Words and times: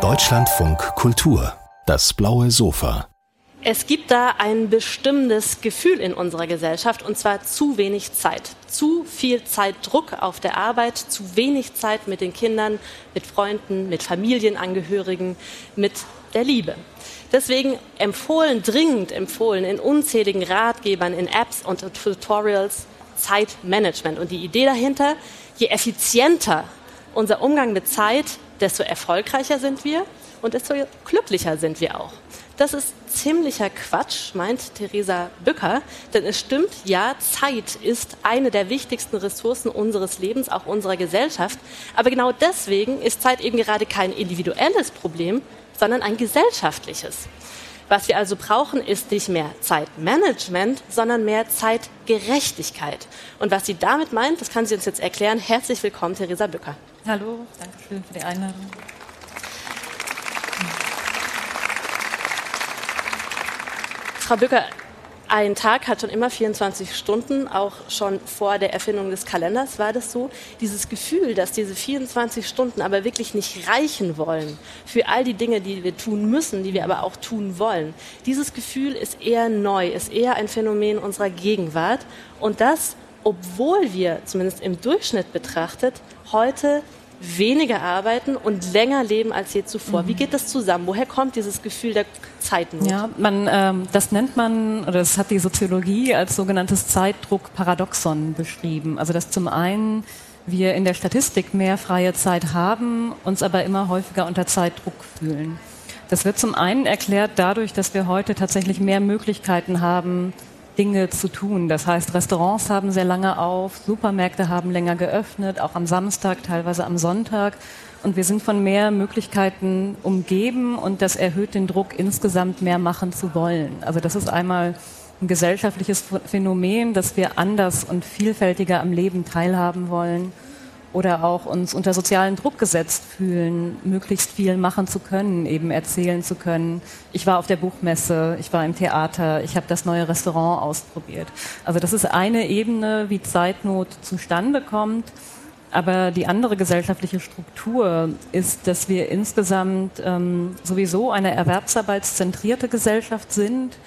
Deutschlandfunk 0.00 0.78
Kultur, 0.94 1.52
das 1.84 2.14
blaue 2.14 2.50
Sofa. 2.50 3.06
Es 3.62 3.86
gibt 3.86 4.10
da 4.10 4.36
ein 4.38 4.70
bestimmendes 4.70 5.60
Gefühl 5.60 6.00
in 6.00 6.14
unserer 6.14 6.46
Gesellschaft, 6.46 7.02
und 7.02 7.18
zwar 7.18 7.44
zu 7.44 7.76
wenig 7.76 8.14
Zeit. 8.14 8.56
Zu 8.66 9.04
viel 9.04 9.44
Zeitdruck 9.44 10.14
auf 10.22 10.40
der 10.40 10.56
Arbeit, 10.56 10.96
zu 10.96 11.36
wenig 11.36 11.74
Zeit 11.74 12.08
mit 12.08 12.22
den 12.22 12.32
Kindern, 12.32 12.80
mit 13.12 13.26
Freunden, 13.26 13.90
mit 13.90 14.02
Familienangehörigen, 14.02 15.36
mit 15.76 15.92
der 16.32 16.44
Liebe. 16.44 16.76
Deswegen 17.30 17.78
empfohlen, 17.98 18.62
dringend 18.62 19.12
empfohlen 19.12 19.66
in 19.66 19.78
unzähligen 19.78 20.42
Ratgebern, 20.42 21.12
in 21.12 21.26
Apps 21.26 21.60
und 21.62 21.84
Tutorials 22.02 22.86
Zeitmanagement. 23.16 24.18
Und 24.18 24.30
die 24.30 24.42
Idee 24.42 24.64
dahinter, 24.64 25.14
je 25.58 25.66
effizienter 25.66 26.64
unser 27.14 27.42
Umgang 27.42 27.72
mit 27.72 27.88
Zeit, 27.88 28.26
desto 28.60 28.82
erfolgreicher 28.82 29.58
sind 29.58 29.84
wir 29.84 30.04
und 30.40 30.54
desto 30.54 30.74
glücklicher 31.04 31.56
sind 31.56 31.80
wir 31.80 32.00
auch. 32.00 32.12
Das 32.56 32.74
ist 32.74 32.92
ziemlicher 33.08 33.70
Quatsch, 33.70 34.34
meint 34.34 34.74
Theresa 34.74 35.30
Bücker, 35.44 35.82
denn 36.12 36.24
es 36.24 36.38
stimmt, 36.38 36.70
ja, 36.84 37.14
Zeit 37.18 37.76
ist 37.76 38.16
eine 38.22 38.50
der 38.50 38.68
wichtigsten 38.68 39.16
Ressourcen 39.16 39.68
unseres 39.70 40.18
Lebens, 40.18 40.48
auch 40.48 40.66
unserer 40.66 40.96
Gesellschaft. 40.96 41.58
Aber 41.96 42.10
genau 42.10 42.30
deswegen 42.30 43.00
ist 43.00 43.22
Zeit 43.22 43.40
eben 43.40 43.56
gerade 43.56 43.86
kein 43.86 44.12
individuelles 44.12 44.90
Problem, 44.90 45.40
sondern 45.78 46.02
ein 46.02 46.16
gesellschaftliches. 46.16 47.26
Was 47.88 48.08
wir 48.08 48.16
also 48.16 48.36
brauchen, 48.36 48.80
ist 48.80 49.10
nicht 49.10 49.28
mehr 49.28 49.50
Zeitmanagement, 49.60 50.82
sondern 50.88 51.24
mehr 51.24 51.48
Zeitgerechtigkeit. 51.48 53.06
Und 53.38 53.50
was 53.50 53.66
sie 53.66 53.74
damit 53.74 54.12
meint, 54.12 54.40
das 54.40 54.50
kann 54.50 54.66
sie 54.66 54.74
uns 54.74 54.84
jetzt 54.84 55.00
erklären. 55.00 55.38
Herzlich 55.38 55.82
willkommen, 55.82 56.14
Theresa 56.14 56.46
Bücker. 56.46 56.76
Hallo, 57.04 57.46
danke 57.58 57.74
schön 57.88 58.04
für 58.04 58.14
die 58.14 58.22
Einladung. 58.22 58.64
Frau 64.20 64.36
Bücker, 64.36 64.62
ein 65.26 65.56
Tag 65.56 65.88
hat 65.88 66.00
schon 66.00 66.10
immer 66.10 66.30
24 66.30 66.96
Stunden, 66.96 67.48
auch 67.48 67.72
schon 67.88 68.20
vor 68.20 68.58
der 68.58 68.72
Erfindung 68.72 69.10
des 69.10 69.26
Kalenders 69.26 69.80
war 69.80 69.92
das 69.92 70.12
so. 70.12 70.30
Dieses 70.60 70.88
Gefühl, 70.88 71.34
dass 71.34 71.50
diese 71.50 71.74
24 71.74 72.46
Stunden 72.46 72.80
aber 72.80 73.02
wirklich 73.02 73.34
nicht 73.34 73.68
reichen 73.68 74.16
wollen 74.16 74.56
für 74.86 75.08
all 75.08 75.24
die 75.24 75.34
Dinge, 75.34 75.60
die 75.60 75.82
wir 75.82 75.96
tun 75.96 76.30
müssen, 76.30 76.62
die 76.62 76.72
wir 76.72 76.84
aber 76.84 77.02
auch 77.02 77.16
tun 77.16 77.58
wollen. 77.58 77.94
Dieses 78.26 78.54
Gefühl 78.54 78.92
ist 78.92 79.20
eher 79.20 79.48
neu, 79.48 79.88
ist 79.88 80.12
eher 80.12 80.36
ein 80.36 80.46
Phänomen 80.46 80.98
unserer 80.98 81.30
Gegenwart. 81.30 82.06
Und 82.38 82.60
das, 82.60 82.94
obwohl 83.24 83.92
wir, 83.92 84.20
zumindest 84.24 84.60
im 84.60 84.80
Durchschnitt 84.80 85.32
betrachtet, 85.32 85.94
heute 86.32 86.82
weniger 87.22 87.80
arbeiten 87.80 88.36
und 88.36 88.72
länger 88.72 89.04
leben 89.04 89.32
als 89.32 89.54
je 89.54 89.64
zuvor. 89.64 90.02
Mhm. 90.02 90.08
Wie 90.08 90.14
geht 90.14 90.34
das 90.34 90.48
zusammen? 90.48 90.86
Woher 90.86 91.06
kommt 91.06 91.36
dieses 91.36 91.62
Gefühl 91.62 91.94
der 91.94 92.04
Zeitnot? 92.40 92.90
Ja, 92.90 93.08
man, 93.16 93.48
ähm, 93.50 93.88
das 93.92 94.12
nennt 94.12 94.36
man, 94.36 94.82
oder 94.82 94.98
das 94.98 95.18
hat 95.18 95.30
die 95.30 95.38
Soziologie 95.38 96.14
als 96.14 96.34
sogenanntes 96.34 96.88
Zeitdruckparadoxon 96.88 98.34
beschrieben. 98.34 98.98
Also 98.98 99.12
dass 99.12 99.30
zum 99.30 99.46
einen 99.46 100.04
wir 100.46 100.74
in 100.74 100.84
der 100.84 100.94
Statistik 100.94 101.54
mehr 101.54 101.78
freie 101.78 102.12
Zeit 102.14 102.52
haben, 102.52 103.12
uns 103.22 103.44
aber 103.44 103.62
immer 103.64 103.88
häufiger 103.88 104.26
unter 104.26 104.46
Zeitdruck 104.46 105.04
fühlen. 105.18 105.60
Das 106.08 106.24
wird 106.24 106.38
zum 106.38 106.54
einen 106.54 106.84
erklärt 106.84 107.32
dadurch, 107.36 107.72
dass 107.72 107.94
wir 107.94 108.06
heute 108.06 108.34
tatsächlich 108.34 108.80
mehr 108.80 109.00
Möglichkeiten 109.00 109.80
haben, 109.80 110.32
Dinge 110.78 111.10
zu 111.10 111.28
tun. 111.28 111.68
Das 111.68 111.86
heißt, 111.86 112.14
Restaurants 112.14 112.70
haben 112.70 112.90
sehr 112.90 113.04
lange 113.04 113.38
auf, 113.38 113.76
Supermärkte 113.86 114.48
haben 114.48 114.70
länger 114.70 114.96
geöffnet, 114.96 115.60
auch 115.60 115.74
am 115.74 115.86
Samstag, 115.86 116.42
teilweise 116.42 116.84
am 116.84 116.98
Sonntag. 116.98 117.54
Und 118.02 118.16
wir 118.16 118.24
sind 118.24 118.42
von 118.42 118.62
mehr 118.62 118.90
Möglichkeiten 118.90 119.96
umgeben 120.02 120.76
und 120.76 121.02
das 121.02 121.14
erhöht 121.16 121.54
den 121.54 121.66
Druck, 121.66 121.98
insgesamt 121.98 122.62
mehr 122.62 122.78
machen 122.78 123.12
zu 123.12 123.34
wollen. 123.34 123.76
Also 123.82 124.00
das 124.00 124.16
ist 124.16 124.28
einmal 124.28 124.74
ein 125.20 125.28
gesellschaftliches 125.28 126.04
Phänomen, 126.26 126.94
dass 126.94 127.16
wir 127.16 127.38
anders 127.38 127.84
und 127.84 128.04
vielfältiger 128.04 128.80
am 128.80 128.92
Leben 128.92 129.24
teilhaben 129.24 129.88
wollen 129.88 130.32
oder 130.92 131.24
auch 131.24 131.46
uns 131.46 131.74
unter 131.74 131.94
sozialen 131.94 132.36
Druck 132.36 132.58
gesetzt 132.58 133.02
fühlen, 133.16 133.76
möglichst 133.84 134.30
viel 134.30 134.56
machen 134.56 134.86
zu 134.86 134.98
können, 134.98 135.46
eben 135.46 135.70
erzählen 135.70 136.22
zu 136.22 136.34
können. 136.34 136.82
Ich 137.12 137.26
war 137.26 137.38
auf 137.38 137.46
der 137.46 137.56
Buchmesse, 137.56 138.36
ich 138.40 138.52
war 138.52 138.64
im 138.64 138.74
Theater, 138.74 139.42
ich 139.42 139.56
habe 139.56 139.66
das 139.68 139.84
neue 139.84 140.08
Restaurant 140.08 140.62
ausprobiert. 140.62 141.28
Also 141.64 141.80
das 141.80 141.92
ist 141.92 142.04
eine 142.04 142.48
Ebene, 142.48 143.06
wie 143.08 143.22
Zeitnot 143.22 143.88
zustande 144.02 144.60
kommt. 144.60 145.12
Aber 145.72 146.10
die 146.10 146.26
andere 146.26 146.56
gesellschaftliche 146.56 147.18
Struktur 147.18 148.10
ist, 148.30 148.66
dass 148.66 148.90
wir 148.90 149.08
insgesamt 149.08 150.02
ähm, 150.04 150.54
sowieso 150.62 151.10
eine 151.10 151.34
erwerbsarbeitszentrierte 151.34 152.68
Gesellschaft 152.68 153.32
sind 153.32 153.78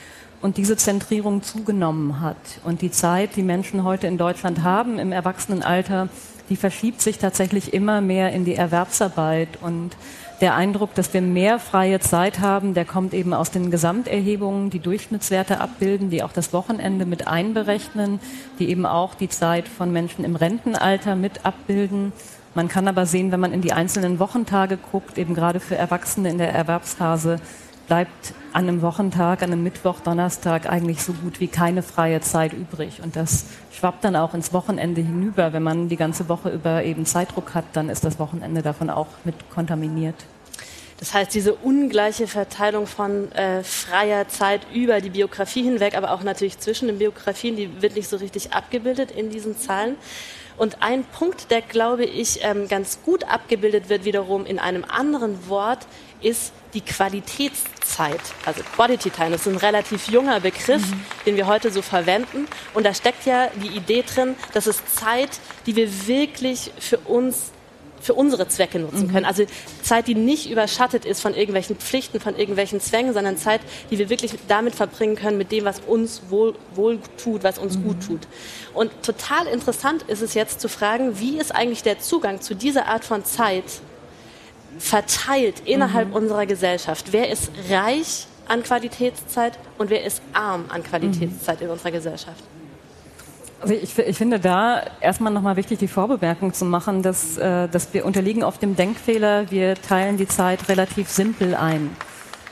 und 0.42 0.58
diese 0.58 0.78
Zentrierung 0.78 1.44
zugenommen 1.44 2.22
hat. 2.22 2.38
Und 2.64 2.82
die 2.82 2.90
Zeit, 2.90 3.36
die 3.36 3.44
Menschen 3.44 3.84
heute 3.84 4.08
in 4.08 4.18
Deutschland 4.18 4.64
haben 4.64 4.98
im 4.98 5.12
Erwachsenenalter, 5.12 6.10
die 6.50 6.56
verschiebt 6.56 7.02
sich 7.02 7.18
tatsächlich 7.18 7.74
immer 7.74 8.02
mehr 8.02 8.32
in 8.32 8.46
die 8.46 8.56
Erwerbsarbeit 8.56 9.50
und 9.62 9.96
der 10.42 10.56
Eindruck, 10.56 10.94
dass 10.96 11.14
wir 11.14 11.22
mehr 11.22 11.60
freie 11.60 12.00
Zeit 12.02 12.40
haben, 12.40 12.74
der 12.74 12.84
kommt 12.84 13.14
eben 13.14 13.34
aus 13.34 13.52
den 13.52 13.72
Gesamterhebungen, 13.72 14.70
die 14.70 14.80
Durchschnittswerte 14.80 15.62
abbilden, 15.62 16.10
die 16.10 16.24
auch 16.24 16.34
das 16.34 16.52
Wochenende 16.52 17.06
mit 17.06 17.28
einberechnen, 17.28 18.20
die 18.60 18.70
eben 18.70 18.86
auch 18.86 19.16
die 19.16 19.30
Zeit 19.30 19.68
von 19.68 19.94
Menschen 19.94 20.26
im 20.26 20.36
Rentenalter 20.36 21.16
mit 21.16 21.46
abbilden. 21.46 22.12
Man 22.54 22.68
kann 22.68 22.88
aber 22.88 23.06
sehen, 23.06 23.32
wenn 23.32 23.40
man 23.40 23.54
in 23.54 23.62
die 23.62 23.74
einzelnen 23.74 24.20
Wochentage 24.20 24.78
guckt, 24.78 25.18
eben 25.18 25.36
gerade 25.36 25.60
für 25.60 25.76
Erwachsene 25.76 26.30
in 26.30 26.38
der 26.38 26.54
Erwerbsphase, 26.54 27.40
bleibt 27.88 28.34
an 28.54 28.68
einem 28.68 28.82
Wochentag, 28.82 29.42
an 29.42 29.52
einem 29.52 29.64
Mittwoch, 29.64 30.00
Donnerstag 30.00 30.70
eigentlich 30.70 31.04
so 31.04 31.14
gut 31.14 31.40
wie 31.40 31.48
keine 31.48 31.84
freie 31.84 32.22
Zeit 32.22 32.54
übrig. 32.54 33.02
Und 33.04 33.16
das 33.16 33.46
schwappt 33.72 34.04
dann 34.04 34.16
auch 34.16 34.34
ins 34.34 34.54
Wochenende 34.54 35.02
hinüber. 35.02 35.54
Wenn 35.54 35.64
man 35.64 35.90
die 35.90 35.98
ganze 35.98 36.30
Woche 36.30 36.50
über 36.50 36.84
eben 36.84 37.06
Zeitdruck 37.06 37.54
hat, 37.54 37.66
dann 37.74 37.90
ist 37.90 38.04
das 38.04 38.20
Wochenende 38.20 38.62
davon 38.62 38.90
auch 38.90 39.08
mit 39.24 39.50
kontaminiert. 39.50 40.16
Das 40.98 41.14
heißt, 41.14 41.34
diese 41.34 41.54
ungleiche 41.54 42.26
Verteilung 42.26 42.88
von 42.88 43.30
äh, 43.34 43.64
freier 43.64 44.30
Zeit 44.30 44.62
über 44.74 45.02
die 45.02 45.10
Biografie 45.10 45.64
hinweg, 45.64 45.98
aber 45.98 46.12
auch 46.12 46.24
natürlich 46.24 46.60
zwischen 46.60 46.88
den 46.88 47.00
Biografien, 47.00 47.58
die 47.58 47.82
wird 47.82 47.96
nicht 47.96 48.08
so 48.08 48.16
richtig 48.16 48.54
abgebildet 48.54 49.12
in 49.12 49.30
diesen 49.30 49.58
Zahlen. 49.58 49.98
Und 50.58 50.82
ein 50.82 51.04
Punkt, 51.04 51.52
der, 51.52 51.62
glaube 51.62 52.06
ich, 52.06 52.40
ähm, 52.44 52.70
ganz 52.70 53.00
gut 53.04 53.26
abgebildet 53.26 53.90
wird, 53.90 54.06
wiederum 54.06 54.46
in 54.46 54.58
einem 54.58 54.86
anderen 54.86 55.50
Wort, 55.50 55.80
ist 56.22 56.52
die 56.74 56.82
Qualitätszeit. 56.82 58.20
Also 58.46 58.62
Quality 58.76 59.10
Time, 59.10 59.32
das 59.32 59.42
ist 59.42 59.54
ein 59.54 59.58
relativ 59.58 60.08
junger 60.10 60.40
Begriff, 60.40 60.86
mhm. 60.86 61.06
den 61.26 61.36
wir 61.38 61.48
heute 61.48 61.72
so 61.72 61.82
verwenden. 61.82 62.48
Und 62.74 62.86
da 62.86 62.94
steckt 62.94 63.26
ja 63.26 63.50
die 63.56 63.76
Idee 63.76 64.04
drin, 64.04 64.36
dass 64.54 64.68
es 64.68 64.84
Zeit, 64.96 65.40
die 65.66 65.76
wir 65.76 66.08
wirklich 66.08 66.72
für 66.80 66.98
uns 67.00 67.52
für 68.06 68.14
unsere 68.14 68.48
Zwecke 68.48 68.78
nutzen 68.80 69.08
mhm. 69.08 69.12
können. 69.12 69.26
Also 69.26 69.46
Zeit, 69.82 70.08
die 70.08 70.14
nicht 70.14 70.50
überschattet 70.50 71.06
ist 71.06 71.22
von 71.22 71.34
irgendwelchen 71.34 71.76
Pflichten, 71.76 72.20
von 72.20 72.36
irgendwelchen 72.36 72.80
Zwängen, 72.80 73.14
sondern 73.14 73.36
Zeit, 73.38 73.62
die 73.90 73.98
wir 73.98 74.10
wirklich 74.10 74.34
damit 74.48 74.76
verbringen 74.76 75.16
können, 75.16 75.40
mit 75.40 75.52
dem, 75.52 75.66
was 75.66 75.80
uns 75.80 76.22
wohl, 76.30 76.54
wohl 76.76 77.00
tut, 77.18 77.44
was 77.44 77.58
uns 77.58 77.78
mhm. 77.78 77.84
gut 77.84 78.06
tut. 78.06 78.28
Und 78.76 78.92
total 79.02 79.48
interessant 79.48 80.04
ist 80.04 80.22
es 80.22 80.36
jetzt 80.36 80.62
zu 80.62 80.70
fragen, 80.70 81.20
wie 81.20 81.40
ist 81.40 81.54
eigentlich 81.54 81.82
der 81.82 82.00
Zugang 82.00 82.42
zu 82.42 82.54
dieser 82.54 82.86
Art 82.86 83.06
von 83.06 83.26
Zeit 83.26 83.64
verteilt 84.78 85.62
innerhalb 85.66 86.10
mhm. 86.10 86.16
unserer 86.16 86.46
Gesellschaft. 86.46 87.12
Wer 87.12 87.30
ist 87.30 87.52
reich 87.70 88.28
an 88.48 88.64
Qualitätszeit 88.64 89.58
und 89.78 89.90
wer 89.90 90.04
ist 90.04 90.22
arm 90.34 90.66
an 90.70 90.84
Qualitätszeit 90.84 91.60
mhm. 91.60 91.68
in 91.68 91.72
unserer 91.72 91.92
Gesellschaft? 91.92 92.44
Also 93.62 93.74
ich, 93.74 93.98
ich, 93.98 94.18
finde 94.18 94.40
da 94.40 94.84
erstmal 95.02 95.32
nochmal 95.32 95.56
wichtig, 95.56 95.80
die 95.80 95.88
Vorbemerkung 95.88 96.54
zu 96.54 96.66
machen, 96.66 97.02
dass, 97.02 97.38
äh, 97.38 97.68
dass 97.68 97.94
wir 97.94 98.06
unterliegen 98.06 98.44
auf 98.44 98.58
dem 98.58 98.76
Denkfehler, 98.76 99.50
wir 99.50 99.76
teilen 99.76 100.18
die 100.18 100.28
Zeit 100.28 100.70
relativ 100.70 101.10
simpel 101.10 101.56
ein. 101.56 101.96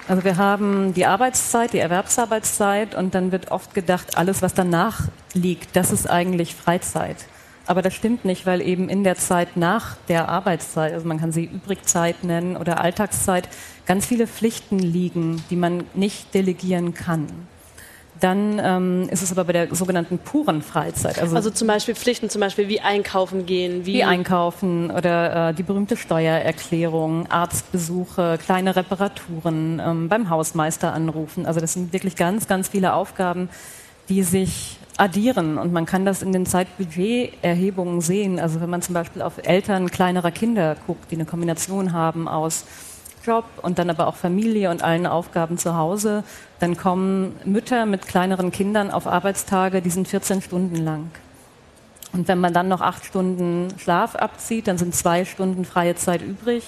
Also 0.07 0.23
wir 0.23 0.37
haben 0.37 0.93
die 0.93 1.05
Arbeitszeit, 1.05 1.73
die 1.73 1.79
Erwerbsarbeitszeit 1.79 2.95
und 2.95 3.15
dann 3.15 3.31
wird 3.31 3.51
oft 3.51 3.73
gedacht, 3.73 4.17
alles, 4.17 4.41
was 4.41 4.53
danach 4.53 5.01
liegt, 5.33 5.75
das 5.75 5.91
ist 5.91 6.09
eigentlich 6.09 6.55
Freizeit. 6.55 7.17
Aber 7.65 7.81
das 7.81 7.93
stimmt 7.93 8.25
nicht, 8.25 8.45
weil 8.45 8.61
eben 8.61 8.89
in 8.89 9.03
der 9.03 9.15
Zeit 9.15 9.55
nach 9.55 9.95
der 10.09 10.27
Arbeitszeit, 10.27 10.93
also 10.93 11.07
man 11.07 11.19
kann 11.19 11.31
sie 11.31 11.45
Übrigzeit 11.45 12.23
nennen 12.23 12.57
oder 12.57 12.81
Alltagszeit, 12.81 13.47
ganz 13.85 14.05
viele 14.05 14.27
Pflichten 14.27 14.79
liegen, 14.79 15.43
die 15.49 15.55
man 15.55 15.85
nicht 15.93 16.33
delegieren 16.33 16.93
kann. 16.93 17.27
Dann 18.19 18.61
ähm, 18.63 19.09
ist 19.09 19.21
es 19.21 19.31
aber 19.31 19.45
bei 19.45 19.53
der 19.53 19.75
sogenannten 19.75 20.17
puren 20.17 20.61
Freizeit. 20.61 21.19
Also, 21.19 21.35
also 21.35 21.49
zum 21.49 21.67
Beispiel 21.67 21.95
Pflichten, 21.95 22.29
zum 22.29 22.41
Beispiel 22.41 22.69
wie 22.69 22.79
einkaufen 22.79 23.45
gehen, 23.45 23.85
wie, 23.85 23.95
wie 23.95 24.03
einkaufen 24.03 24.91
oder 24.91 25.49
äh, 25.49 25.53
die 25.53 25.63
berühmte 25.63 25.97
Steuererklärung, 25.97 27.29
Arztbesuche, 27.29 28.37
kleine 28.37 28.75
Reparaturen, 28.75 29.81
ähm, 29.83 30.09
beim 30.09 30.29
Hausmeister 30.29 30.93
anrufen. 30.93 31.45
Also 31.45 31.59
das 31.59 31.73
sind 31.73 31.91
wirklich 31.91 32.15
ganz, 32.15 32.47
ganz 32.47 32.69
viele 32.69 32.93
Aufgaben, 32.93 33.49
die 34.09 34.23
sich 34.23 34.77
addieren 34.97 35.57
und 35.57 35.73
man 35.73 35.85
kann 35.85 36.05
das 36.05 36.21
in 36.21 36.33
den 36.33 36.45
Zeitbudgeterhebungen 36.45 38.01
sehen. 38.01 38.39
Also 38.39 38.61
wenn 38.61 38.69
man 38.69 38.81
zum 38.81 38.93
Beispiel 38.93 39.21
auf 39.21 39.33
Eltern 39.43 39.89
kleinerer 39.89 40.31
Kinder 40.31 40.75
guckt, 40.85 41.11
die 41.11 41.15
eine 41.15 41.25
Kombination 41.25 41.93
haben 41.93 42.27
aus 42.27 42.65
Job 43.25 43.45
und 43.61 43.79
dann 43.79 43.89
aber 43.89 44.07
auch 44.07 44.15
Familie 44.15 44.69
und 44.69 44.83
allen 44.83 45.07
Aufgaben 45.07 45.57
zu 45.57 45.75
Hause, 45.75 46.23
dann 46.59 46.77
kommen 46.77 47.35
Mütter 47.45 47.85
mit 47.85 48.07
kleineren 48.07 48.51
Kindern 48.51 48.91
auf 48.91 49.07
Arbeitstage, 49.07 49.81
die 49.81 49.89
sind 49.89 50.07
14 50.07 50.41
Stunden 50.41 50.75
lang. 50.75 51.09
Und 52.11 52.27
wenn 52.27 52.39
man 52.39 52.53
dann 52.53 52.67
noch 52.67 52.81
acht 52.81 53.05
Stunden 53.05 53.69
Schlaf 53.79 54.15
abzieht, 54.15 54.67
dann 54.67 54.77
sind 54.77 54.93
zwei 54.93 55.25
Stunden 55.25 55.65
freie 55.65 55.95
Zeit 55.95 56.21
übrig 56.21 56.63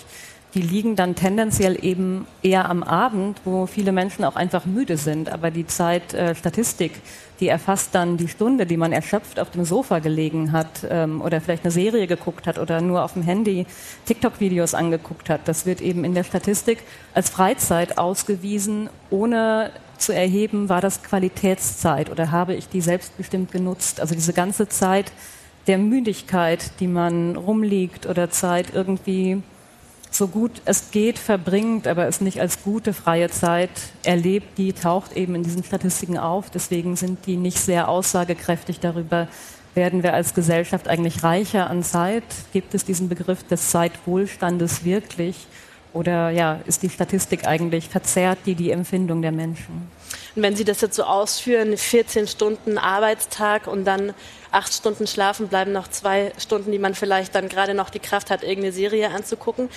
die 0.55 0.61
liegen 0.61 0.95
dann 0.95 1.15
tendenziell 1.15 1.77
eben 1.83 2.25
eher 2.41 2.69
am 2.69 2.81
Abend, 2.81 3.41
wo 3.43 3.65
viele 3.65 3.91
Menschen 3.91 4.23
auch 4.23 4.37
einfach 4.37 4.65
müde 4.65 4.95
sind. 4.95 5.29
Aber 5.29 5.51
die 5.51 5.67
Zeitstatistik, 5.67 6.93
äh, 6.93 6.99
die 7.41 7.49
erfasst 7.49 7.93
dann 7.93 8.15
die 8.15 8.29
Stunde, 8.29 8.65
die 8.65 8.77
man 8.77 8.93
erschöpft 8.93 9.37
auf 9.37 9.51
dem 9.51 9.65
Sofa 9.65 9.99
gelegen 9.99 10.53
hat 10.53 10.87
ähm, 10.89 11.21
oder 11.21 11.41
vielleicht 11.41 11.65
eine 11.65 11.71
Serie 11.71 12.07
geguckt 12.07 12.47
hat 12.47 12.57
oder 12.57 12.79
nur 12.79 13.03
auf 13.03 13.13
dem 13.13 13.23
Handy 13.23 13.65
TikTok-Videos 14.05 14.73
angeguckt 14.73 15.29
hat. 15.29 15.41
Das 15.43 15.65
wird 15.65 15.81
eben 15.81 16.05
in 16.05 16.15
der 16.15 16.23
Statistik 16.23 16.79
als 17.13 17.29
Freizeit 17.29 17.97
ausgewiesen, 17.97 18.89
ohne 19.09 19.71
zu 19.97 20.13
erheben, 20.13 20.69
war 20.69 20.79
das 20.79 21.03
Qualitätszeit 21.03 22.09
oder 22.09 22.31
habe 22.31 22.55
ich 22.55 22.69
die 22.69 22.81
selbstbestimmt 22.81 23.51
genutzt. 23.51 23.99
Also 23.99 24.15
diese 24.15 24.33
ganze 24.33 24.69
Zeit 24.69 25.11
der 25.67 25.77
Müdigkeit, 25.79 26.79
die 26.79 26.87
man 26.87 27.35
rumliegt 27.35 28.05
oder 28.05 28.29
Zeit 28.29 28.73
irgendwie 28.73 29.41
so 30.17 30.27
gut 30.27 30.61
es 30.65 30.91
geht 30.91 31.19
verbringt, 31.19 31.87
aber 31.87 32.07
es 32.07 32.21
nicht 32.21 32.39
als 32.39 32.63
gute 32.63 32.93
freie 32.93 33.29
Zeit 33.29 33.69
erlebt, 34.03 34.57
die 34.57 34.73
taucht 34.73 35.13
eben 35.13 35.35
in 35.35 35.43
diesen 35.43 35.63
Statistiken 35.63 36.17
auf. 36.17 36.49
Deswegen 36.49 36.95
sind 36.95 37.25
die 37.25 37.37
nicht 37.37 37.59
sehr 37.59 37.89
aussagekräftig 37.89 38.79
darüber, 38.79 39.27
werden 39.75 40.03
wir 40.03 40.13
als 40.13 40.33
Gesellschaft 40.33 40.87
eigentlich 40.87 41.23
reicher 41.23 41.69
an 41.69 41.83
Zeit? 41.83 42.23
Gibt 42.53 42.73
es 42.73 42.85
diesen 42.85 43.09
Begriff 43.09 43.43
des 43.43 43.69
Zeitwohlstandes 43.69 44.85
wirklich? 44.85 45.47
Oder 45.95 46.29
ja, 46.29 46.59
ist 46.65 46.83
die 46.83 46.89
Statistik 46.89 47.47
eigentlich 47.47 47.87
verzerrt, 47.87 48.39
die 48.45 48.53
die 48.53 48.71
Empfindung 48.71 49.21
der 49.21 49.31
Menschen? 49.31 49.89
Und 50.35 50.43
wenn 50.43 50.53
Sie 50.53 50.65
das 50.65 50.81
jetzt 50.81 50.97
so 50.97 51.03
ausführen, 51.03 51.77
14 51.77 52.27
Stunden 52.27 52.77
Arbeitstag 52.77 53.67
und 53.67 53.85
dann 53.85 54.13
acht 54.51 54.73
Stunden 54.73 55.07
schlafen, 55.07 55.47
bleiben 55.47 55.71
noch 55.71 55.87
zwei 55.87 56.33
Stunden, 56.37 56.73
die 56.73 56.79
man 56.79 56.95
vielleicht 56.95 57.33
dann 57.33 57.47
gerade 57.47 57.73
noch 57.73 57.89
die 57.89 57.99
Kraft 57.99 58.29
hat, 58.29 58.43
irgendeine 58.43 58.73
Serie 58.73 59.09
anzugucken, 59.09 59.69